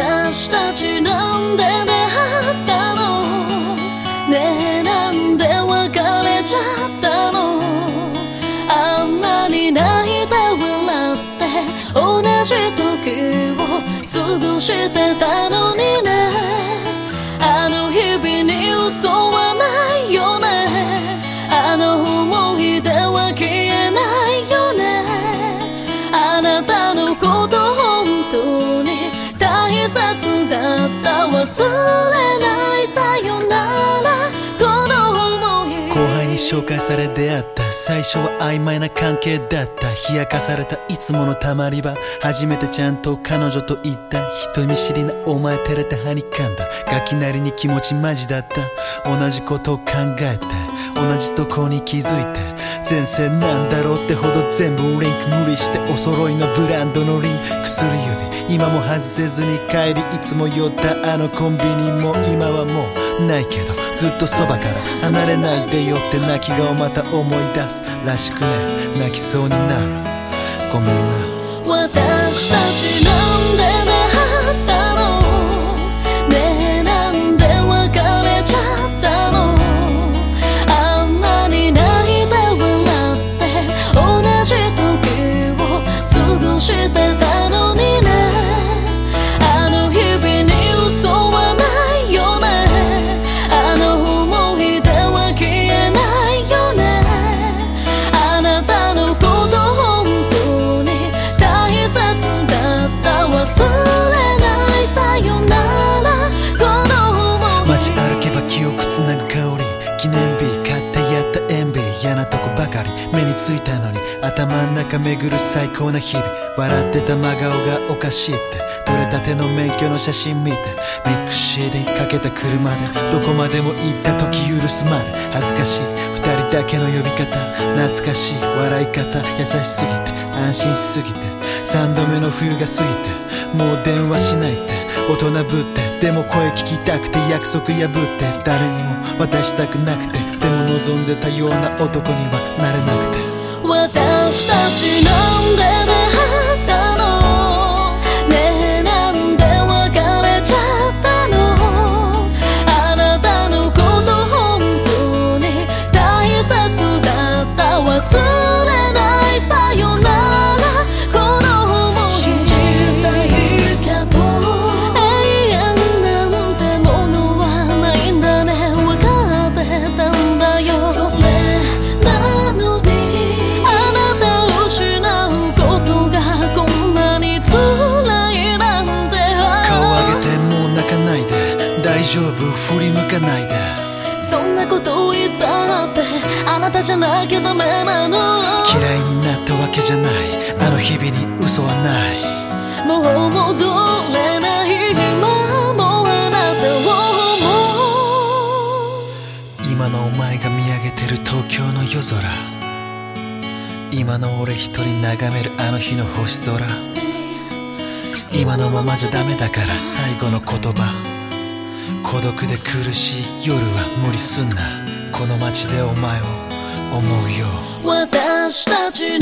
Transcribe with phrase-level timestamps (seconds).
[0.00, 1.74] 私たちなんで出会
[2.62, 3.74] ったの？
[4.30, 7.60] ねえなんで別れちゃったの？
[8.68, 11.46] あんなに泣いて笑って
[11.94, 13.60] 同じ時を
[14.06, 15.47] 過ごしてた
[31.30, 31.97] だっ
[36.48, 39.88] 紹介され出会った最初は曖昧な関係だった。
[40.10, 41.94] 冷やかされたいつものたまり場。
[42.22, 44.26] 初めてちゃんと彼女と言った。
[44.54, 46.66] 人見知りなお前照れてはにかんだ。
[46.90, 49.18] ガキなりに気持ちマジだった。
[49.18, 49.84] 同じことを考
[50.22, 50.46] えて。
[50.94, 52.40] 同じとこに気づいて
[52.88, 57.62] 前世なんだろうってほど全部リンク無理してお揃いのブランドのリンク。
[57.62, 58.54] 薬指。
[58.54, 62.16] 今も外せずに帰りいつも寄ったあのコンビニも。
[62.32, 62.86] 今はも
[63.20, 68.48] うないけどずっとそばから離れないでよって泣き顔また思い出すらしくね。
[68.98, 70.08] 泣きそうになる。
[70.72, 70.94] ごめんな。
[71.66, 73.10] 私たちな
[73.84, 73.97] んでね。
[110.76, 116.28] ってやった塩ビ嫌なとこばかり目についたのに頭ん中巡る最高な日々。
[116.56, 117.56] 笑ってた真顔が
[117.90, 120.58] おかしいって取れたての免許の写真見て
[121.06, 125.12] ミック CD かけた車でどこまでも行った時許すまで。
[125.32, 125.80] 恥ずかしい。
[126.14, 127.24] 二人だけの呼び方。
[127.76, 128.34] 懐かしい。
[128.42, 129.18] 笑い方。
[129.38, 130.10] 優しすぎて。
[130.34, 131.18] 安心しすぎて。
[131.64, 133.56] 三度目の冬が過ぎて。
[133.56, 134.72] もう電話しないって。
[135.08, 135.87] 大人ぶって。
[136.00, 143.18] でも声聞きたくて約束破って誰にも渡したくなくてでも望んでたような男にはなれなくて。
[143.68, 145.27] 私たちの
[182.10, 182.32] 丈夫
[182.72, 183.54] 振り向かないで。
[184.18, 186.02] そんなことを言ったって
[186.46, 188.42] あなたじゃなきゃダメなの。
[188.64, 190.12] 嫌いになったわけじゃない。
[190.58, 192.16] あの日々に嘘はない。
[192.86, 193.66] もう戻
[194.14, 196.78] れない今もあなたを
[197.36, 197.44] 思
[199.60, 199.70] う。
[199.70, 202.24] 今のお前が見上げてる東京の夜空。
[203.92, 206.66] 今の俺一人眺めるあの日の星空。
[208.32, 211.17] 今のままじゃダメだから最後の言葉
[212.10, 214.56] 孤独で苦しい夜は無理すんな。
[215.12, 216.24] この街でお前を
[216.90, 217.46] 思うよ。
[217.84, 219.17] 私たち